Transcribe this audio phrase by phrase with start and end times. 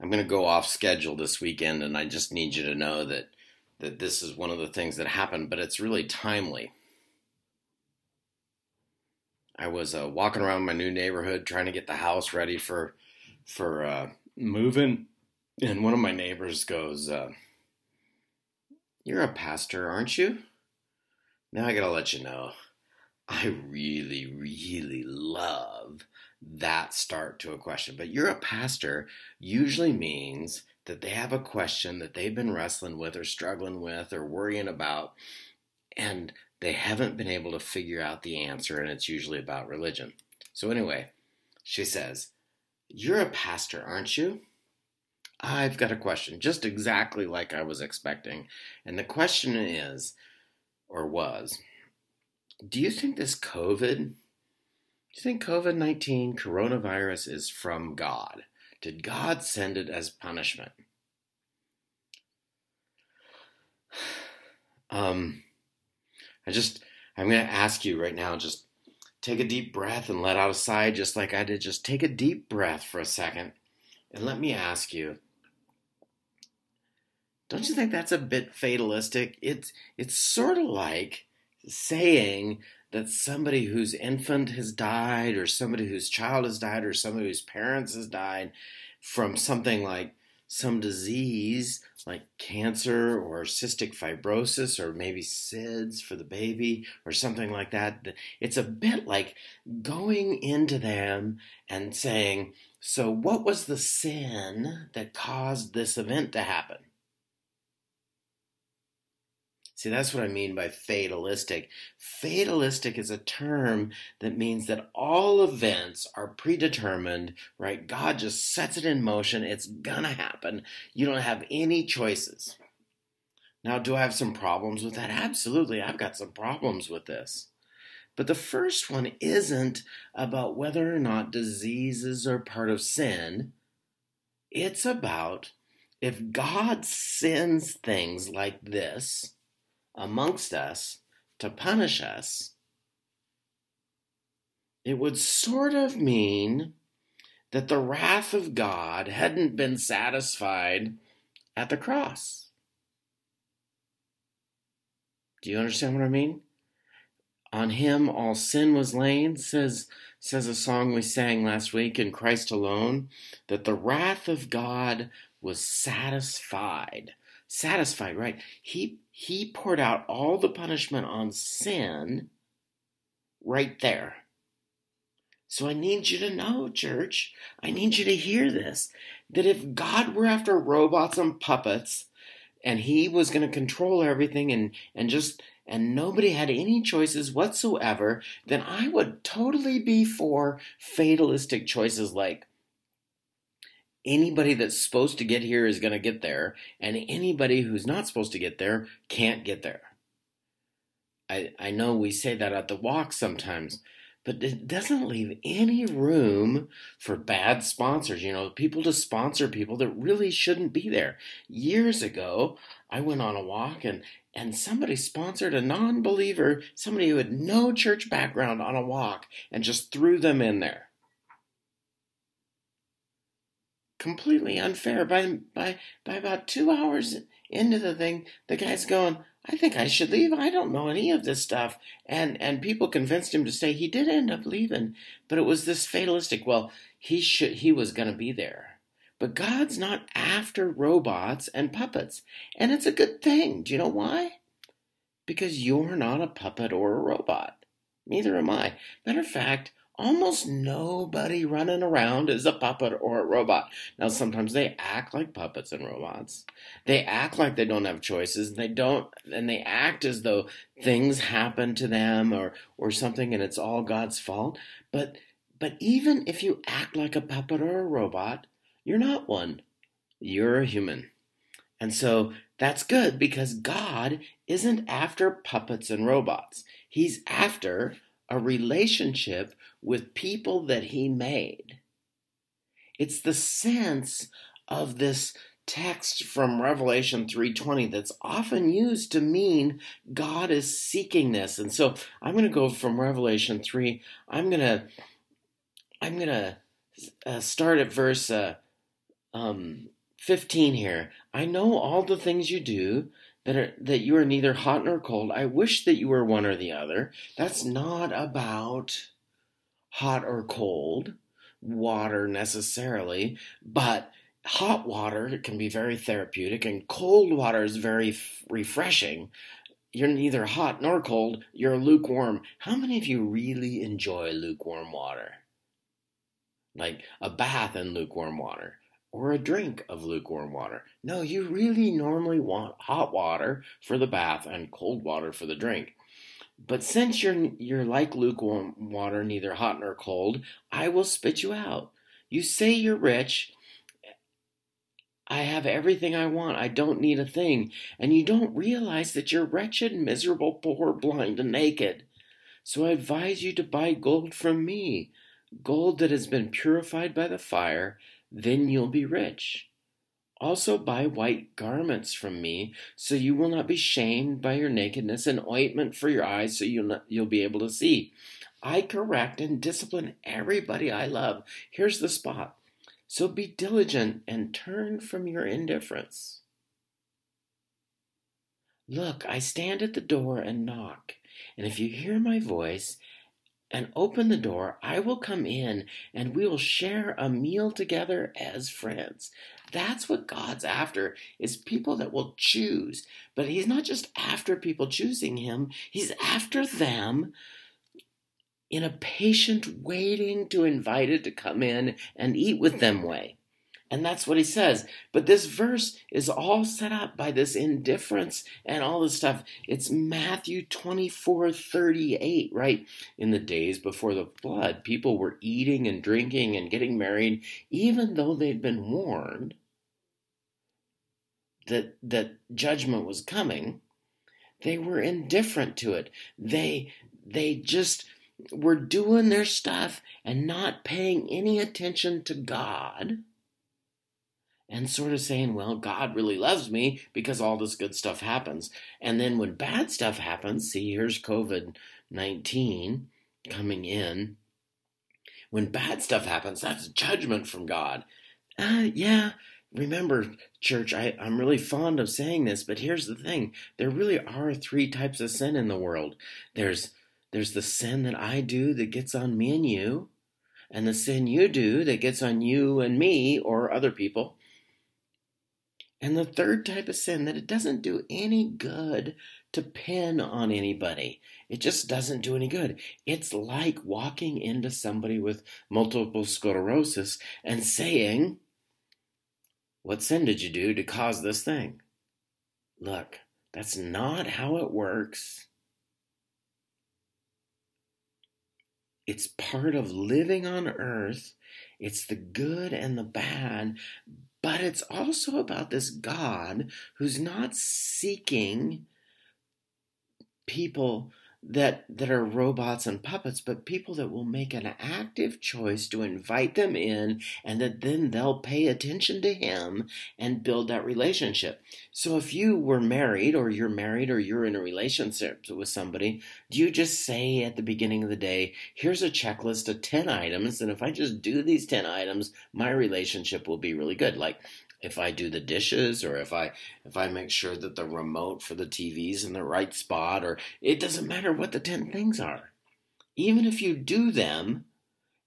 [0.00, 3.04] I'm going to go off schedule this weekend, and I just need you to know
[3.04, 3.28] that
[3.80, 6.70] that this is one of the things that happened, but it's really timely.
[9.58, 12.94] I was uh, walking around my new neighborhood trying to get the house ready for
[13.44, 15.06] for uh, moving,
[15.60, 17.30] and one of my neighbors goes, uh,
[19.04, 20.38] "You're a pastor, aren't you?"
[21.52, 22.52] Now I gotta let you know,
[23.28, 26.06] I really, really love
[26.42, 27.94] that start to a question.
[27.96, 29.08] But you're a pastor
[29.38, 34.12] usually means that they have a question that they've been wrestling with or struggling with
[34.12, 35.12] or worrying about,
[35.96, 40.12] and they haven't been able to figure out the answer, and it's usually about religion.
[40.52, 41.10] So, anyway,
[41.62, 42.28] she says,
[42.88, 44.40] You're a pastor, aren't you?
[45.40, 48.48] I've got a question, just exactly like I was expecting.
[48.84, 50.14] And the question is,
[50.88, 51.58] or was,
[52.66, 54.12] do you think this COVID,
[55.14, 58.44] do you think COVID 19 coronavirus is from God?
[58.80, 60.72] Did God send it as punishment?
[64.92, 65.44] Um,
[66.48, 66.82] I just,
[67.16, 68.64] I'm going to ask you right now, just
[69.22, 71.60] take a deep breath and let out a sigh, just like I did.
[71.60, 73.52] Just take a deep breath for a second
[74.10, 75.18] and let me ask you.
[77.48, 79.38] Don't you think that's a bit fatalistic?
[79.42, 81.26] It's it's sort of like
[81.66, 82.58] saying
[82.92, 87.42] that somebody whose infant has died, or somebody whose child has died, or somebody whose
[87.42, 88.52] parents has died
[89.00, 90.14] from something like
[90.52, 97.52] some disease like cancer or cystic fibrosis or maybe SIDS for the baby or something
[97.52, 98.14] like that.
[98.40, 99.36] It's a bit like
[99.80, 106.42] going into them and saying, So, what was the sin that caused this event to
[106.42, 106.78] happen?
[109.80, 111.70] See, that's what I mean by fatalistic.
[111.96, 117.86] Fatalistic is a term that means that all events are predetermined, right?
[117.86, 119.42] God just sets it in motion.
[119.42, 120.64] It's going to happen.
[120.92, 122.58] You don't have any choices.
[123.64, 125.08] Now, do I have some problems with that?
[125.08, 125.80] Absolutely.
[125.80, 127.48] I've got some problems with this.
[128.16, 129.82] But the first one isn't
[130.14, 133.54] about whether or not diseases are part of sin.
[134.50, 135.52] It's about
[136.02, 139.36] if God sends things like this,
[139.94, 140.98] amongst us
[141.38, 142.52] to punish us,
[144.84, 146.74] it would sort of mean
[147.52, 150.94] that the wrath of God hadn't been satisfied
[151.56, 152.50] at the cross.
[155.42, 156.40] Do you understand what I mean?
[157.52, 159.88] On him all sin was laid, says
[160.22, 163.08] says a song we sang last week in Christ alone,
[163.48, 167.14] that the wrath of God was satisfied.
[167.52, 168.40] Satisfied, right?
[168.62, 172.30] He he poured out all the punishment on sin
[173.44, 174.14] right there.
[175.48, 178.92] So I need you to know, church, I need you to hear this
[179.28, 182.06] that if God were after robots and puppets
[182.64, 187.32] and he was going to control everything and, and just and nobody had any choices
[187.32, 192.46] whatsoever, then I would totally be for fatalistic choices like
[194.04, 198.06] anybody that's supposed to get here is going to get there, and anybody who's not
[198.06, 199.82] supposed to get there can't get there.
[201.28, 203.80] I, I know we say that at the walk sometimes,
[204.24, 206.68] but it doesn't leave any room
[206.98, 208.22] for bad sponsors.
[208.22, 211.18] You know, people to sponsor people that really shouldn't be there.
[211.48, 212.58] Years ago,
[212.90, 214.02] I went on a walk and
[214.32, 219.64] and somebody sponsored a non-believer, somebody who had no church background on a walk and
[219.64, 220.89] just threw them in there
[224.00, 225.04] completely unfair.
[225.04, 227.18] By by by about two hours
[227.48, 230.32] into the thing, the guy's going, I think I should leave.
[230.32, 231.78] I don't know any of this stuff.
[232.06, 233.72] And and people convinced him to stay.
[233.72, 234.96] He did end up leaving,
[235.28, 238.80] but it was this fatalistic, well, he should he was gonna be there.
[239.20, 242.22] But God's not after robots and puppets.
[242.56, 243.62] And it's a good thing.
[243.62, 244.38] Do you know why?
[245.26, 247.64] Because you're not a puppet or a robot.
[248.06, 248.74] Neither am I.
[249.04, 253.68] Matter of fact, almost nobody running around is a puppet or a robot.
[253.98, 256.46] Now, sometimes they act like puppets and robots.
[256.86, 258.54] They act like they don't have choices.
[258.54, 260.48] They don't, and they act as though
[260.82, 264.58] things happen to them or or something, and it's all God's fault.
[264.90, 265.18] But
[265.58, 268.46] but even if you act like a puppet or a robot,
[268.82, 269.60] you're not one.
[270.18, 271.10] You're a human.
[271.78, 276.64] And so that's good because God isn't after puppets and robots.
[276.88, 277.96] He's after
[278.30, 281.78] a relationship with people that he made.
[282.98, 284.28] It's the sense
[284.68, 285.34] of this
[285.66, 289.80] text from Revelation 3:20 that's often used to mean
[290.12, 291.58] God is seeking this.
[291.58, 294.02] And so I'm going to go from Revelation 3.
[294.28, 294.88] I'm going to
[296.02, 296.56] I'm going to
[297.26, 298.56] uh, start at verse uh,
[299.32, 301.12] um, 15 here.
[301.32, 303.08] I know all the things you do
[303.44, 305.30] that are that you are neither hot nor cold.
[305.32, 307.12] I wish that you were one or the other.
[307.36, 309.08] That's not about
[309.90, 311.14] hot or cold
[311.60, 314.12] water necessarily, but
[314.44, 319.30] hot water can be very therapeutic and cold water is very f- refreshing.
[319.92, 322.42] You're neither hot nor cold, you're lukewarm.
[322.60, 325.32] How many of you really enjoy lukewarm water?
[326.74, 328.74] Like a bath in lukewarm water
[329.12, 330.84] or a drink of lukewarm water.
[331.02, 335.56] No, you really normally want hot water for the bath and cold water for the
[335.56, 335.94] drink.
[336.66, 341.52] But since you're you're like lukewarm water, neither hot nor cold, I will spit you
[341.52, 341.90] out.
[342.28, 343.52] You say you're rich.
[345.26, 346.58] I have everything I want.
[346.58, 347.70] I don't need a thing.
[347.98, 352.04] And you don't realize that you're wretched, miserable, poor, blind, and naked.
[352.64, 355.12] So I advise you to buy gold from me,
[355.62, 357.98] gold that has been purified by the fire,
[358.30, 359.68] then you'll be rich.
[360.40, 365.26] Also buy white garments from me, so you will not be shamed by your nakedness,
[365.26, 368.12] and ointment for your eyes, so you'll, not, you'll be able to see.
[368.62, 371.42] I correct and discipline everybody I love.
[371.70, 372.56] Here's the spot.
[373.06, 376.40] So be diligent and turn from your indifference.
[378.88, 381.14] Look, I stand at the door and knock,
[381.56, 382.96] and if you hear my voice
[383.70, 388.32] and open the door, I will come in and we will share a meal together
[388.38, 389.30] as friends.
[389.72, 393.06] That's what God's after is people that will choose.
[393.34, 397.32] But he's not just after people choosing him, he's after them
[398.70, 403.36] in a patient waiting to invite it to come in and eat with them way.
[403.90, 404.86] And that's what he says.
[405.12, 409.42] But this verse is all set up by this indifference and all this stuff.
[409.66, 412.86] It's Matthew 24 38, right?
[413.18, 418.14] In the days before the flood, people were eating and drinking and getting married, even
[418.14, 419.54] though they'd been warned
[421.66, 423.80] that, that judgment was coming.
[424.62, 426.10] They were indifferent to it.
[426.38, 426.92] They,
[427.26, 428.04] they just
[428.52, 433.18] were doing their stuff and not paying any attention to God
[434.70, 438.70] and sort of saying, well, God really loves me because all this good stuff happens.
[439.00, 441.76] And then when bad stuff happens, see, here's COVID
[442.10, 443.08] 19
[443.48, 444.36] coming in.
[445.50, 448.04] When bad stuff happens, that's judgment from God.
[448.56, 449.32] Uh, yeah,
[449.74, 450.26] remember,
[450.60, 454.54] church, I, I'm really fond of saying this, but here's the thing there really are
[454.54, 456.14] three types of sin in the world.
[456.54, 456.90] There's
[457.32, 460.08] there's the sin that I do that gets on me and you,
[460.70, 464.36] and the sin you do that gets on you and me or other people.
[466.00, 469.16] And the third type of sin that it doesn't do any good
[469.52, 471.20] to pin on anybody.
[471.48, 472.80] It just doesn't do any good.
[473.04, 478.38] It's like walking into somebody with multiple sclerosis and saying,
[479.82, 481.82] What sin did you do to cause this thing?
[482.80, 483.18] Look,
[483.52, 485.48] that's not how it works.
[489.06, 491.34] It's part of living on earth.
[491.80, 493.76] It's the good and the bad,
[494.42, 498.86] but it's also about this God who's not seeking
[500.46, 501.10] people
[501.42, 506.02] that that are robots and puppets, but people that will make an active choice to
[506.02, 509.88] invite them in and that then they'll pay attention to him
[510.18, 511.62] and build that relationship.
[511.92, 516.22] So if you were married or you're married or you're in a relationship with somebody,
[516.50, 520.08] do you just say at the beginning of the day, here's a checklist of 10
[520.08, 524.16] items and if I just do these 10 items, my relationship will be really good.
[524.16, 524.40] Like
[524.82, 526.52] if I do the dishes or if I
[526.84, 530.38] if I make sure that the remote for the TV's in the right spot or
[530.60, 532.50] it doesn't matter what the 10 things are.
[533.16, 534.64] Even if you do them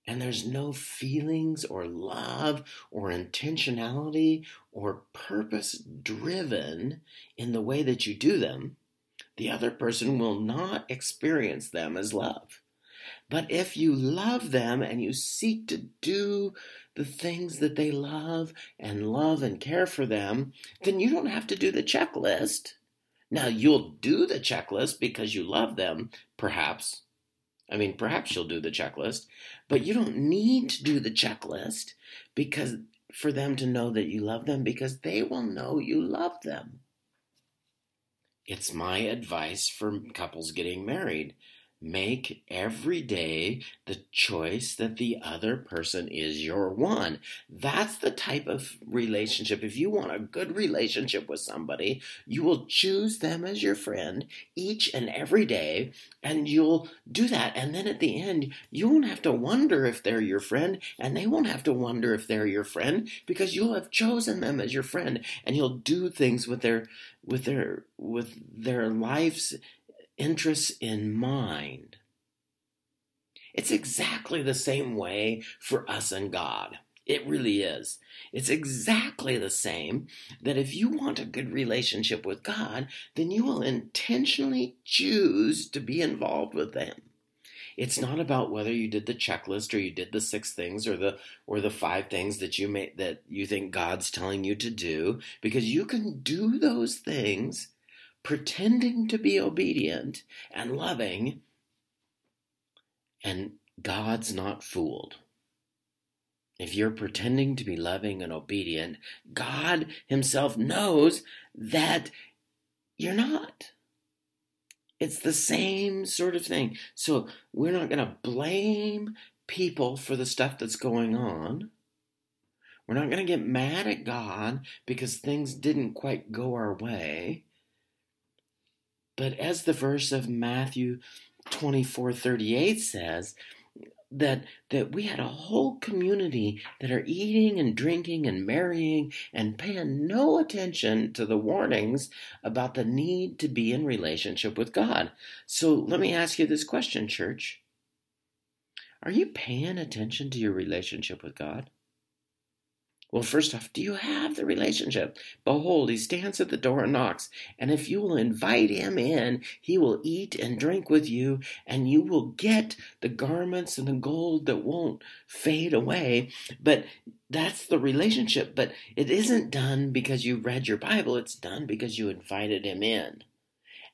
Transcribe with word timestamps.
and 0.07 0.22
there's 0.22 0.45
no 0.45 0.74
feelings 0.74 1.63
or 1.65 1.86
love 1.86 2.63
or 2.91 3.10
intentionality 3.10 4.45
or 4.72 5.03
purpose 5.13 5.74
driven 5.77 7.01
in 7.38 7.51
the 7.53 7.62
way 7.62 7.83
that 7.83 8.05
you 8.07 8.15
do 8.15 8.38
them, 8.38 8.75
the 9.38 9.50
other 9.50 9.72
person 9.72 10.19
will 10.19 10.39
not 10.39 10.86
experience 10.89 11.69
them 11.69 11.95
as 11.95 12.13
love. 12.13 12.62
But 13.29 13.50
if 13.50 13.77
you 13.77 13.93
love 13.93 14.51
them 14.51 14.81
and 14.81 15.01
you 15.01 15.13
seek 15.13 15.67
to 15.67 15.77
do 16.01 16.53
the 16.95 17.05
things 17.05 17.59
that 17.59 17.75
they 17.75 17.91
love 17.91 18.53
and 18.79 19.07
love 19.07 19.41
and 19.41 19.59
care 19.59 19.85
for 19.85 20.05
them, 20.05 20.53
then 20.83 21.00
you 21.00 21.09
don't 21.09 21.25
have 21.27 21.47
to 21.47 21.55
do 21.55 21.71
the 21.71 21.83
checklist. 21.83 22.73
Now, 23.31 23.47
you'll 23.47 23.89
do 23.89 24.27
the 24.27 24.39
checklist 24.39 25.00
because 25.00 25.33
you 25.33 25.43
love 25.43 25.75
them, 25.75 26.12
perhaps. 26.38 27.01
I 27.71 27.77
mean, 27.77 27.97
perhaps 27.97 28.35
you'll 28.35 28.47
do 28.47 28.59
the 28.59 28.69
checklist, 28.69 29.25
but 29.67 29.83
you 29.83 29.93
don't 29.93 30.17
need 30.17 30.69
to 30.69 30.83
do 30.83 31.00
the 31.00 31.09
checklist 31.09 31.93
because 32.35 32.75
for 33.12 33.31
them 33.31 33.55
to 33.55 33.65
know 33.65 33.89
that 33.91 34.07
you 34.07 34.21
love 34.21 34.45
them 34.45 34.63
because 34.63 35.00
they 35.00 35.23
will 35.23 35.41
know 35.41 35.79
you 35.79 36.01
love 36.01 36.33
them. 36.43 36.79
It's 38.45 38.73
my 38.73 38.97
advice 38.97 39.69
for 39.69 40.00
couples 40.13 40.51
getting 40.51 40.85
married. 40.85 41.35
Make 41.84 42.44
every 42.50 43.02
day 43.02 43.62
the 43.86 44.00
choice 44.12 44.74
that 44.75 44.96
the 44.96 45.18
other 45.22 45.58
person 45.58 46.08
is 46.08 46.44
your 46.44 46.70
one. 46.70 47.20
That's 47.50 47.98
the 47.98 48.12
type 48.12 48.48
of 48.48 48.78
relationship. 48.88 49.63
If 49.63 49.75
you 49.75 49.90
want 49.90 50.16
a 50.16 50.20
good 50.20 50.56
relationship 50.56 51.28
with 51.28 51.42
somebody, 51.42 52.02
you 52.25 52.44
will 52.44 52.66
choose 52.66 53.20
them 53.20 53.44
as 53.44 53.62
your 53.62 53.75
friend 53.75 54.25
each 54.56 54.94
and 54.94 55.10
every 55.10 55.46
day, 55.46 55.92
and 56.24 56.48
you'll 56.48 56.88
do 57.12 57.28
that. 57.28 57.56
And 57.56 57.75
then 57.75 57.88
at 57.88 58.00
the 58.00 58.22
end, 58.22 58.54
you 58.72 58.88
won't 58.88 59.08
have 59.08 59.22
to 59.24 59.32
wonder 59.32 59.86
if 59.86 60.02
they're 60.02 60.22
your 60.22 60.40
friend, 60.40 60.80
and 60.98 61.18
they 61.18 61.28
won't 61.28 61.48
have 61.48 61.63
to 61.63 61.74
wonder 61.74 62.13
if 62.13 62.28
they're 62.28 62.48
your 62.48 62.63
friend 62.63 63.10
because 63.25 63.56
you'll 63.56 63.74
have 63.74 63.92
chosen 63.92 64.40
them 64.40 64.62
as 64.62 64.74
your 64.74 64.84
friend, 64.84 65.25
and 65.44 65.58
you'll 65.58 65.78
do 65.78 66.10
things 66.10 66.48
with 66.48 66.62
their 66.62 66.88
with 67.25 67.46
their 67.46 67.84
with 67.98 68.42
their 68.56 68.90
lives 68.90 69.56
interests 70.17 70.72
in 70.79 71.13
mind. 71.13 71.98
It's 73.53 73.72
exactly 73.72 74.41
the 74.41 74.53
same 74.53 74.96
way 74.96 75.43
for 75.60 75.89
us 75.89 76.12
and 76.12 76.32
God. 76.32 76.79
It 77.05 77.27
really 77.27 77.62
is. 77.62 78.00
It's 78.32 78.50
exactly 78.50 79.38
the 79.38 79.50
same 79.50 80.08
that 80.41 80.58
if 80.58 80.74
you 80.74 80.89
want 80.89 81.20
a 81.20 81.25
good 81.25 81.51
relationship 81.51 82.25
with 82.25 82.43
God, 82.43 82.88
then 83.15 83.29
you 83.29 83.43
will 83.43 83.62
intentionally 83.62 84.77
choose 84.86 85.70
to 85.70 85.79
be 85.82 86.01
involved 86.01 86.53
with 86.53 86.74
Him. 86.74 87.01
It's 87.75 88.00
not 88.00 88.20
about 88.20 88.51
whether 88.51 88.72
you 88.72 88.88
did 88.88 89.05
the 89.05 89.15
checklist 89.15 89.74
or 89.74 89.79
you 89.79 89.91
did 89.91 90.12
the 90.12 90.22
six 90.22 90.53
things 90.53 90.88
or 90.88 90.96
the 90.96 91.17
or 91.48 91.60
the 91.60 91.72
five 91.72 92.08
things 92.08 92.38
that 92.38 92.58
you 92.60 92.67
may 92.67 92.93
that 92.98 93.24
you 93.27 93.48
think 93.48 93.72
God's 93.72 94.12
telling 94.12 94.43
you 94.43 94.55
to 94.55 94.70
do 94.70 95.20
because 95.41 95.65
you 95.65 95.86
can 95.86 96.22
do 96.22 96.60
those 96.60 96.98
things 96.98 97.70
pretending 98.24 99.08
to 99.10 99.18
be 99.18 99.39
obedient 99.39 100.24
and 100.51 100.75
loving, 100.75 101.42
and 103.24 103.53
God's 103.82 104.34
not 104.34 104.63
fooled. 104.63 105.15
If 106.60 106.75
you're 106.75 106.92
pretending 106.92 107.56
to 107.58 107.63
be 107.63 107.75
loving 107.75 108.22
and 108.22 108.32
obedient, 108.32 108.98
God 109.34 109.88
Himself 110.08 110.58
knows 110.58 111.24
that 111.53 112.12
you're 112.98 113.13
not. 113.13 113.72
It's 115.00 115.20
the 115.20 115.34
same 115.34 116.06
sort 116.06 116.36
of 116.36 116.46
thing. 116.46 116.77
So 116.96 117.27
we're 117.51 117.74
not 117.74 117.89
going 117.89 118.00
to 118.00 118.15
blame 118.22 119.15
people 119.48 119.98
for 119.98 120.15
the 120.15 120.25
stuff 120.25 120.58
that's 120.58 120.77
going 120.77 121.15
on. 121.15 121.72
We're 122.88 122.96
not 122.96 123.10
going 123.10 123.18
to 123.18 123.24
get 123.24 123.46
mad 123.46 123.88
at 123.88 124.06
God 124.06 124.62
because 124.86 125.18
things 125.18 125.56
didn't 125.56 125.94
quite 125.94 126.32
go 126.32 126.53
our 126.53 126.74
way. 126.74 127.44
But 129.15 129.38
as 129.39 129.63
the 129.63 129.74
verse 129.74 130.12
of 130.12 130.29
Matthew 130.29 131.00
24:38 131.50 132.79
says, 132.79 133.36
that 134.13 134.46
that 134.70 134.91
we 134.91 135.03
had 135.03 135.20
a 135.20 135.27
whole 135.27 135.77
community 135.79 136.62
that 136.79 136.91
are 136.91 137.03
eating 137.05 137.60
and 137.60 137.75
drinking 137.75 138.27
and 138.27 138.46
marrying 138.46 139.12
and 139.34 139.58
paying 139.58 140.05
no 140.08 140.39
attention 140.39 141.12
to 141.13 141.25
the 141.25 141.38
warnings 141.38 142.10
about 142.43 142.75
the 142.75 142.86
need 142.86 143.39
to 143.39 143.48
be 143.48 143.74
in 143.74 143.86
relationship 143.86 144.58
with 144.58 144.72
God. 144.72 145.12
So 145.48 145.74
let 145.74 146.00
me 146.00 146.13
ask 146.13 146.38
you 146.38 146.46
this 146.46 146.63
question, 146.63 147.08
church. 147.08 147.62
Are 149.01 149.12
you 149.12 149.27
paying 149.27 149.77
attention 149.77 150.29
to 150.29 150.39
your 150.39 150.53
relationship 150.53 151.24
with 151.24 151.36
God? 151.36 151.70
Well, 153.13 153.22
first 153.22 153.53
off, 153.53 153.72
do 153.74 153.79
you 153.79 153.93
have 153.93 154.36
the 154.36 154.43
relationship? 154.43 155.20
Behold, 155.46 155.91
he 155.91 155.98
stands 155.98 156.41
at 156.41 156.50
the 156.50 156.58
door 156.58 156.84
and 156.84 156.93
knocks, 156.93 157.29
and 157.60 157.70
if 157.70 157.88
you 157.88 158.01
will 158.01 158.17
invite 158.17 158.72
him 158.72 158.98
in, 158.98 159.43
he 159.62 159.77
will 159.77 160.01
eat 160.01 160.34
and 160.34 160.58
drink 160.58 160.89
with 160.89 161.08
you, 161.08 161.39
and 161.67 161.88
you 161.88 162.01
will 162.01 162.29
get 162.29 162.75
the 163.01 163.10
garments 163.10 163.77
and 163.77 163.88
the 163.88 163.93
gold 163.93 164.48
that 164.48 164.63
won't 164.63 165.03
fade 165.27 165.75
away. 165.75 166.29
But 166.60 166.86
that's 167.29 167.67
the 167.67 167.77
relationship. 167.77 168.55
But 168.55 168.72
it 168.96 169.12
isn't 169.12 169.51
done 169.51 169.91
because 169.91 170.25
you 170.25 170.38
read 170.38 170.67
your 170.67 170.77
Bible, 170.77 171.15
it's 171.15 171.36
done 171.36 171.67
because 171.67 172.00
you 172.00 172.10
invited 172.10 172.65
him 172.65 172.82
in 172.82 173.24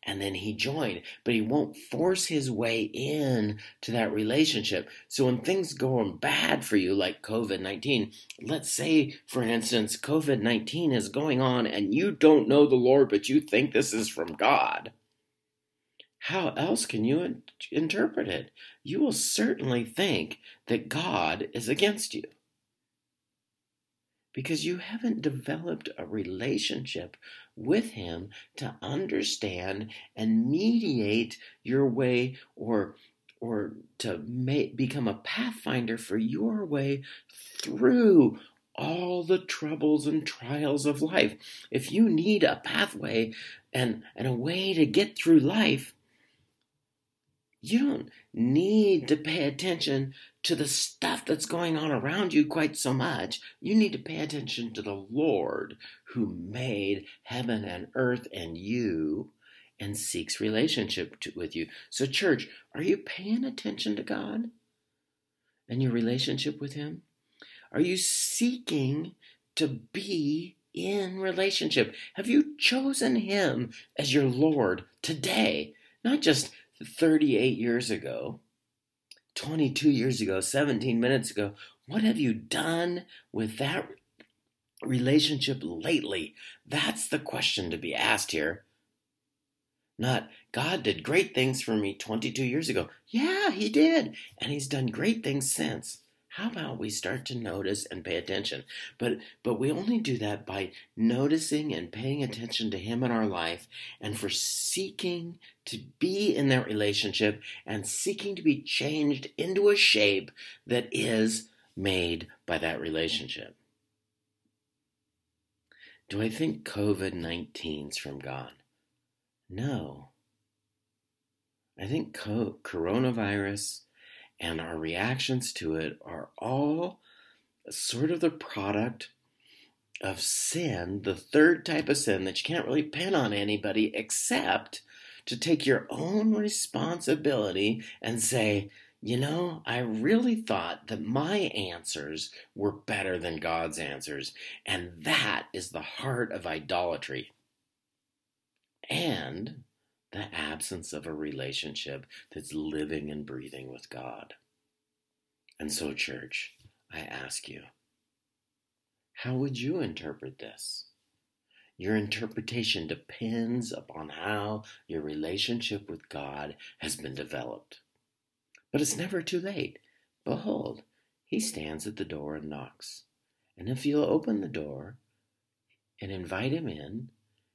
and 0.10 0.20
then 0.20 0.34
he 0.34 0.54
joined, 0.54 1.04
but 1.24 1.36
he 1.36 1.42
won't 1.42 1.78
force 1.78 2.26
his 2.26 2.50
way 2.50 2.82
in 2.82 3.60
to 3.82 3.92
that 3.92 4.12
relationship. 4.12 4.90
So 5.08 5.26
when 5.26 5.38
things 5.38 5.76
go 5.76 6.04
bad 6.14 6.66
for 6.66 6.78
you, 6.78 6.96
like 6.96 7.22
COVID 7.22 7.60
19, 7.60 8.12
let's 8.42 8.72
say, 8.72 9.14
for 9.28 9.44
instance, 9.44 9.98
COVID 9.98 10.42
19 10.42 10.94
is 10.94 11.10
going 11.10 11.42
on 11.42 11.68
and 11.68 11.94
you 11.94 12.12
don't 12.12 12.48
know 12.48 12.66
the 12.66 12.76
Lord, 12.76 13.10
but 13.10 13.30
you 13.30 13.40
think 13.40 13.72
this 13.72 13.94
is 13.94 14.10
from 14.10 14.34
God. 14.34 14.92
How 16.24 16.54
else 16.58 16.88
can 16.88 17.06
you 17.06 17.22
in- 17.22 17.44
interpret 17.72 18.28
it? 18.28 18.50
You 18.84 19.02
will 19.02 19.14
certainly 19.14 19.86
think 19.86 20.40
that 20.66 20.90
God 20.90 21.50
is 21.54 21.70
against 21.70 22.16
you 22.16 22.24
because 24.34 24.66
you 24.66 24.78
haven't 24.78 25.22
developed 25.22 25.90
a 25.98 26.06
relationship 26.06 27.18
with 27.56 27.92
Him 27.92 28.30
to 28.58 28.76
understand 28.82 29.92
and 30.16 30.50
mediate 30.50 31.38
your 31.64 31.88
way 31.88 32.38
or 32.56 32.96
or 33.42 33.74
to 34.00 34.18
make, 34.28 34.76
become 34.76 35.08
a 35.08 35.14
pathfinder 35.14 35.98
for 35.98 36.18
your 36.18 36.66
way 36.66 37.04
through 37.62 38.38
all 38.76 39.24
the 39.24 39.38
troubles 39.38 40.08
and 40.08 40.26
trials 40.26 40.86
of 40.86 41.02
life. 41.02 41.36
If 41.72 41.92
you 41.92 42.10
need 42.10 42.44
a 42.44 42.62
pathway 42.64 43.34
and, 43.74 44.04
and 44.16 44.28
a 44.28 44.34
way 44.34 44.74
to 44.74 44.86
get 44.86 45.18
through 45.18 45.40
life, 45.40 45.94
you 47.62 47.80
don't 47.80 48.10
need 48.34 49.08
to 49.10 49.18
pay 49.18 49.44
attention 49.44 50.14
to 50.44 50.56
the 50.56 50.68
stuff 50.68 51.26
that's 51.26 51.46
going 51.46 51.78
on 51.78 51.92
around 51.92 52.34
you 52.34 52.46
quite 52.46 52.78
so 52.78 52.94
much. 52.94 53.42
You 53.60 53.76
need 53.76 53.92
to 53.94 54.00
pay 54.00 54.20
attention 54.20 54.74
to 54.74 54.82
the 54.82 55.06
Lord 55.10 55.76
who 56.14 56.34
made 56.34 57.06
heaven 57.24 57.66
and 57.66 57.88
earth 57.96 58.28
and 58.34 58.58
you 58.58 59.32
and 59.80 59.98
seeks 59.98 60.40
relationship 60.40 61.20
to, 61.22 61.32
with 61.36 61.56
you. 61.56 61.68
So, 61.90 62.06
church, 62.06 62.48
are 62.74 62.82
you 62.82 62.98
paying 62.98 63.44
attention 63.44 63.96
to 63.96 64.04
God 64.04 64.52
and 65.68 65.84
your 65.84 65.92
relationship 65.92 66.62
with 66.62 66.74
Him? 66.74 67.04
Are 67.72 67.82
you 67.82 67.98
seeking 67.98 69.16
to 69.56 69.68
be 69.68 70.56
in 70.74 71.20
relationship? 71.20 71.94
Have 72.16 72.28
you 72.28 72.58
chosen 72.58 73.18
Him 73.18 73.72
as 73.98 74.14
your 74.14 74.26
Lord 74.26 74.86
today? 75.02 75.74
Not 76.04 76.22
just 76.22 76.52
38 76.86 77.58
years 77.58 77.92
ago, 77.92 78.40
22 79.36 79.90
years 79.90 80.22
ago, 80.22 80.40
17 80.40 81.00
minutes 81.00 81.32
ago. 81.32 81.54
What 81.88 82.04
have 82.04 82.18
you 82.18 82.34
done 82.34 83.06
with 83.32 83.58
that 83.58 83.88
relationship 84.84 85.60
lately? 85.62 86.36
That's 86.66 87.08
the 87.08 87.20
question 87.20 87.72
to 87.72 87.78
be 87.78 87.96
asked 87.96 88.32
here. 88.32 88.66
Not, 89.98 90.30
God 90.54 90.84
did 90.84 91.04
great 91.04 91.36
things 91.36 91.62
for 91.62 91.76
me 91.76 91.94
22 91.94 92.44
years 92.44 92.70
ago. 92.70 92.90
Yeah, 93.10 93.52
He 93.52 93.70
did. 93.70 94.16
And 94.38 94.52
He's 94.52 94.68
done 94.68 94.88
great 94.88 95.24
things 95.24 95.54
since. 95.54 96.00
How 96.34 96.50
about 96.50 96.78
we 96.78 96.92
start 96.92 97.26
to 97.26 97.36
notice 97.36 97.88
and 97.88 98.06
pay 98.06 98.16
attention? 98.16 98.64
But 99.00 99.18
but 99.42 99.60
we 99.60 99.72
only 99.72 99.98
do 99.98 100.18
that 100.20 100.46
by 100.46 100.72
noticing 100.96 101.74
and 101.74 101.92
paying 101.92 102.24
attention 102.24 102.70
to 102.72 102.78
him 102.78 103.04
in 103.04 103.10
our 103.10 103.26
life 103.26 103.68
and 104.00 104.18
for 104.18 104.30
seeking 104.30 105.40
to 105.66 105.80
be 105.98 106.36
in 106.36 106.50
that 106.50 106.68
relationship 106.68 107.42
and 107.66 107.88
seeking 107.88 108.36
to 108.36 108.44
be 108.44 108.62
changed 108.62 109.30
into 109.38 109.70
a 109.70 109.76
shape 109.76 110.30
that 110.68 110.88
is 110.92 111.50
made 111.76 112.28
by 112.46 112.60
that 112.60 112.80
relationship. 112.80 113.56
Do 116.10 116.22
I 116.22 116.30
think 116.30 116.64
COVID 116.64 117.14
19's 117.14 117.98
from 117.98 118.20
God? 118.20 118.52
No. 119.50 120.10
I 121.80 121.88
think 121.88 122.14
co- 122.14 122.60
coronavirus 122.64 123.82
and 124.40 124.62
our 124.62 124.78
reactions 124.78 125.52
to 125.54 125.76
it 125.76 126.00
are 126.04 126.30
all 126.38 127.00
sort 127.70 128.12
of 128.12 128.20
the 128.20 128.30
product 128.30 129.10
of 130.02 130.22
sin, 130.22 131.02
the 131.04 131.16
third 131.16 131.66
type 131.66 131.90
of 131.90 131.98
sin 131.98 132.24
that 132.24 132.38
you 132.38 132.44
can't 132.44 132.66
really 132.66 132.84
pin 132.84 133.14
on 133.14 133.34
anybody 133.34 133.92
except 133.96 134.82
to 135.26 135.38
take 135.38 135.66
your 135.66 135.86
own 135.90 136.34
responsibility 136.34 137.84
and 138.02 138.22
say, 138.22 138.70
you 139.02 139.18
know, 139.18 139.62
I 139.66 139.80
really 139.80 140.36
thought 140.36 140.88
that 140.88 141.06
my 141.06 141.38
answers 141.38 142.32
were 142.56 142.72
better 142.72 143.18
than 143.18 143.38
God's 143.38 143.80
answers, 143.80 144.34
and 144.66 144.92
that 145.04 145.48
is 145.54 145.70
the 145.70 145.82
heart 145.82 146.32
of 146.32 146.46
idolatry. 146.46 147.32
And 148.90 149.64
the 150.12 150.34
absence 150.34 150.94
of 150.94 151.06
a 151.06 151.14
relationship 151.14 152.06
that's 152.34 152.54
living 152.54 153.12
and 153.12 153.26
breathing 153.26 153.72
with 153.72 153.90
God. 153.90 154.34
And 155.60 155.72
so, 155.72 155.94
church, 155.94 156.56
I 156.92 157.00
ask 157.00 157.48
you, 157.48 157.62
how 159.14 159.36
would 159.36 159.60
you 159.60 159.82
interpret 159.82 160.40
this? 160.40 160.86
Your 161.78 161.96
interpretation 161.96 162.88
depends 162.88 163.72
upon 163.72 164.10
how 164.10 164.64
your 164.88 165.02
relationship 165.02 165.90
with 165.90 166.10
God 166.10 166.56
has 166.80 166.96
been 166.96 167.16
developed. 167.16 167.82
But 168.72 168.82
it's 168.82 168.98
never 168.98 169.22
too 169.22 169.40
late. 169.40 169.80
Behold, 170.26 170.84
he 171.26 171.40
stands 171.40 171.86
at 171.86 171.98
the 171.98 172.06
door 172.06 172.36
and 172.36 172.50
knocks. 172.50 173.04
And 173.58 173.70
if 173.70 173.86
you'll 173.86 174.04
open 174.04 174.42
the 174.42 174.48
door 174.48 174.98
and 176.02 176.12
invite 176.12 176.54
him 176.54 176.68
in, 176.68 177.10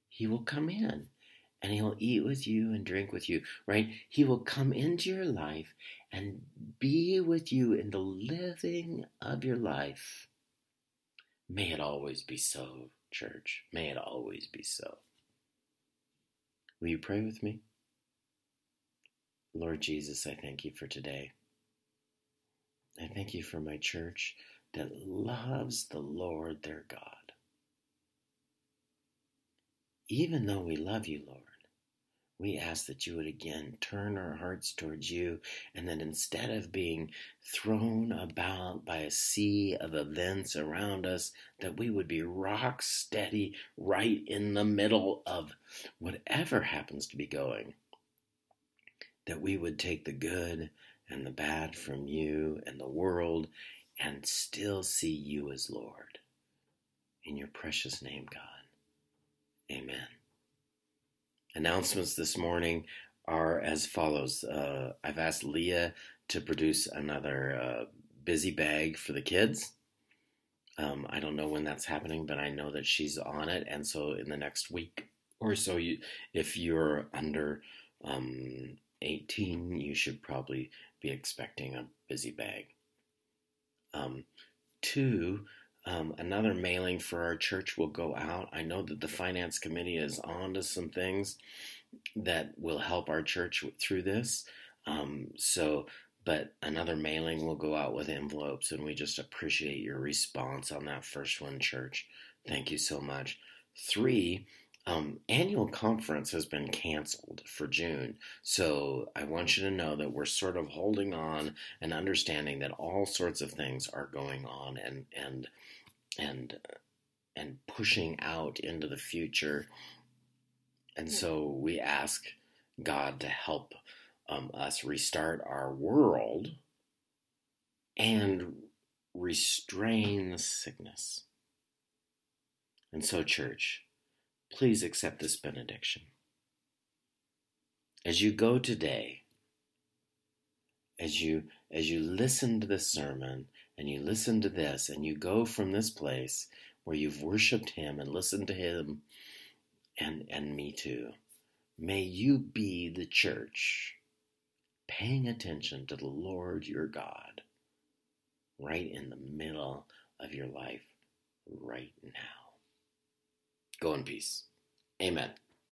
he 0.09 0.27
will 0.27 0.43
come 0.43 0.69
in 0.69 1.09
and 1.65 1.73
he'll 1.73 1.97
eat 1.99 2.23
with 2.23 2.47
you 2.47 2.75
and 2.75 2.85
drink 2.85 3.11
with 3.11 3.27
you, 3.31 3.41
right? 3.67 3.89
He 4.11 4.23
will 4.23 4.41
come 4.41 4.71
into 4.75 5.09
your 5.09 5.25
life 5.25 5.73
and 6.13 6.43
be 6.79 7.21
with 7.21 7.55
you 7.55 7.73
in 7.73 7.89
the 7.89 7.97
living 7.97 9.07
of 9.23 9.45
your 9.45 9.57
life. 9.57 10.29
May 11.49 11.73
it 11.73 11.81
always 11.81 12.21
be 12.21 12.37
so 12.37 12.91
church. 13.11 13.63
May 13.73 13.89
it 13.89 13.97
always 13.97 14.47
be 14.53 14.63
so. 14.63 14.99
Will 16.83 16.89
you 16.89 16.99
pray 16.99 17.23
with 17.23 17.43
me? 17.43 17.61
Lord 19.55 19.81
Jesus, 19.81 20.27
I 20.27 20.35
thank 20.35 20.67
you 20.67 20.73
for 20.79 20.87
today. 20.87 21.33
I 23.01 23.09
thank 23.15 23.33
you 23.33 23.43
for 23.43 23.59
my 23.59 23.79
church 23.79 24.35
that 24.75 24.91
loves 25.07 25.87
the 25.87 26.01
Lord 26.01 26.63
their 26.63 26.85
God. 26.91 27.01
Even 30.11 30.45
though 30.45 30.61
we 30.61 30.77
love 30.77 31.07
you, 31.07 31.23
Lord, 31.27 31.41
we 32.39 32.59
ask 32.59 32.87
that 32.87 33.07
you 33.07 33.17
would 33.17 33.27
again 33.27 33.79
turn 33.81 34.19
our 34.19 34.35
hearts 34.35 34.73
towards 34.73 35.11
you 35.11 35.41
and 35.75 35.89
that 35.89 36.01
instead 36.01 36.51
of 36.51 36.73
being 36.73 37.11
thrown 37.43 38.11
about 38.11 38.85
by 38.85 38.99
a 38.99 39.11
sea 39.11 39.77
of 39.81 39.95
events 39.95 40.57
around 40.57 41.07
us, 41.07 41.31
that 41.61 41.79
we 41.79 41.91
would 41.91 42.09
be 42.09 42.23
rock 42.23 42.83
steady 42.83 43.55
right 43.77 44.23
in 44.27 44.55
the 44.55 44.65
middle 44.65 45.23
of 45.27 45.53
whatever 45.99 46.61
happens 46.61 47.07
to 47.07 47.17
be 47.17 47.27
going. 47.27 47.75
That 49.27 49.41
we 49.41 49.57
would 49.57 49.79
take 49.79 50.05
the 50.05 50.13
good 50.13 50.71
and 51.09 51.25
the 51.25 51.31
bad 51.31 51.77
from 51.77 52.07
you 52.07 52.61
and 52.67 52.81
the 52.81 52.89
world 52.89 53.47
and 54.01 54.27
still 54.27 54.83
see 54.83 55.15
you 55.15 55.53
as 55.53 55.71
Lord. 55.71 56.19
In 57.25 57.37
your 57.37 57.49
precious 57.49 58.03
name, 58.03 58.27
God. 58.31 58.41
Amen 59.71 60.14
announcements 61.55 62.15
this 62.15 62.37
morning 62.37 62.85
are 63.27 63.61
as 63.61 63.87
follows. 63.87 64.45
Uh, 64.45 64.93
I've 65.03 65.19
asked 65.19 65.45
Leah 65.45 65.95
to 66.29 66.41
produce 66.41 66.87
another 66.87 67.61
uh, 67.61 67.85
busy 68.25 68.51
bag 68.51 68.97
for 68.97 69.13
the 69.13 69.23
kids. 69.23 69.73
Um, 70.79 71.07
I 71.09 71.21
don't 71.21 71.37
know 71.37 71.49
when 71.49 71.65
that's 71.65 71.85
happening, 71.85 72.27
but 72.27 72.39
I 72.39 72.51
know 72.51 72.73
that 72.73 72.87
she's 72.87 73.17
on 73.17 73.49
it, 73.49 73.67
and 73.69 73.87
so 73.87 74.13
in 74.15 74.29
the 74.29 74.37
next 74.37 74.71
week 74.71 75.09
or 75.41 75.55
so, 75.55 75.77
you, 75.77 75.99
if 76.33 76.57
you're 76.57 77.07
under 77.15 77.63
um, 78.05 78.77
18, 79.03 79.79
you 79.79 79.95
should 79.95 80.23
probably 80.23 80.71
be 81.01 81.11
expecting 81.11 81.75
a 81.75 81.87
busy 82.09 82.33
bag. 82.33 82.67
Um, 83.93 84.25
two, 84.83 85.45
um, 85.87 86.15
another 86.19 86.55
mailing 86.55 86.99
for 86.99 87.23
our 87.23 87.37
church 87.37 87.77
will 87.77 87.89
go 87.89 88.15
out. 88.17 88.49
I 88.53 88.63
know 88.63 88.83
that 88.83 89.01
the 89.01 89.09
finance 89.09 89.59
committee 89.59 89.99
is 89.99 90.19
on 90.21 90.55
to 90.55 90.63
some 90.63 90.89
things 90.89 91.37
that 92.17 92.53
will 92.57 92.79
help 92.79 93.09
our 93.09 93.23
church 93.23 93.65
through 93.81 94.03
this. 94.03 94.45
Um, 94.87 95.29
so, 95.37 95.87
but 96.25 96.55
another 96.63 96.97
mailing 96.97 97.45
will 97.45 97.57
go 97.57 97.75
out 97.75 97.95
with 97.95 98.09
envelopes, 98.09 98.73
and 98.73 98.83
we 98.83 98.95
just 98.95 99.19
appreciate 99.19 99.79
your 99.79 99.99
response 99.99 100.73
on 100.73 100.87
that 100.87 101.05
first 101.05 101.41
one, 101.41 101.59
church. 101.59 102.07
Thank 102.49 102.71
you 102.71 102.79
so 102.79 103.01
much. 103.01 103.39
Three, 103.77 104.47
um, 104.87 105.21
annual 105.29 105.69
conference 105.69 106.31
has 106.33 106.45
been 106.45 106.69
canceled 106.69 107.43
for 107.47 107.67
June. 107.67 108.17
So 108.43 109.11
I 109.17 109.25
want 109.25 109.57
you 109.57 109.65
to 109.65 109.71
know 109.71 109.97
that 109.97 110.13
we're 110.13 110.27
sort 110.27 110.57
of 110.57 110.69
holding 110.69 111.15
on 111.15 111.55
and 111.81 111.93
understanding 111.93 112.59
that 112.59 112.73
all 112.73 113.07
sorts 113.07 113.41
of 113.41 113.51
things 113.53 113.89
are 113.89 114.11
going 114.13 114.45
on 114.45 114.77
and 114.77 115.07
and 115.17 115.49
and 116.19 116.57
and 117.35 117.59
pushing 117.67 118.21
out 118.21 118.61
into 118.61 118.87
the 118.87 118.97
future. 118.97 119.67
And 120.97 121.11
so 121.11 121.47
we 121.47 121.81
ask 121.81 122.25
God 122.83 123.21
to 123.21 123.29
help 123.29 123.73
um, 124.29 124.51
us 124.55 124.85
restart 124.85 125.43
our 125.47 125.73
world 125.73 126.53
and 127.97 128.55
restrain 129.15 130.31
the 130.31 130.39
sickness. 130.39 131.23
And 132.93 133.05
so, 133.05 133.25
church, 133.25 133.84
please 134.55 134.85
accept 134.85 135.21
this 135.21 135.37
benediction. 135.37 136.03
As 138.07 138.23
you 138.23 138.33
go 138.33 138.59
today, 138.59 139.23
as 140.99 141.21
you 141.21 141.45
as 141.73 141.91
you 141.91 142.01
listen 142.01 142.61
to 142.61 142.67
this 142.67 142.87
sermon 142.87 143.47
and 143.77 143.89
you 143.91 144.01
listen 144.01 144.41
to 144.41 144.49
this 144.49 144.89
and 144.89 145.05
you 145.05 145.17
go 145.17 145.45
from 145.45 145.73
this 145.73 145.91
place 145.91 146.47
where 146.85 146.97
you've 146.97 147.23
worshiped 147.23 147.71
him 147.71 147.99
and 147.99 148.09
listened 148.09 148.47
to 148.47 148.55
him 148.55 149.03
and 149.99 150.25
and 150.31 150.55
me 150.55 150.71
too 150.71 151.11
may 151.77 152.01
you 152.01 152.39
be 152.39 152.89
the 152.89 153.07
church 153.07 153.97
paying 154.87 155.27
attention 155.27 155.85
to 155.87 155.97
the 155.97 156.07
Lord 156.07 156.65
your 156.65 156.87
God 156.87 157.43
right 158.61 158.89
in 158.93 159.11
the 159.11 159.17
middle 159.17 159.87
of 160.21 160.33
your 160.33 160.47
life 160.47 160.83
right 161.61 161.93
now 162.05 162.44
go 163.81 163.95
in 163.95 164.05
peace. 164.05 164.45
Amen 165.03 165.44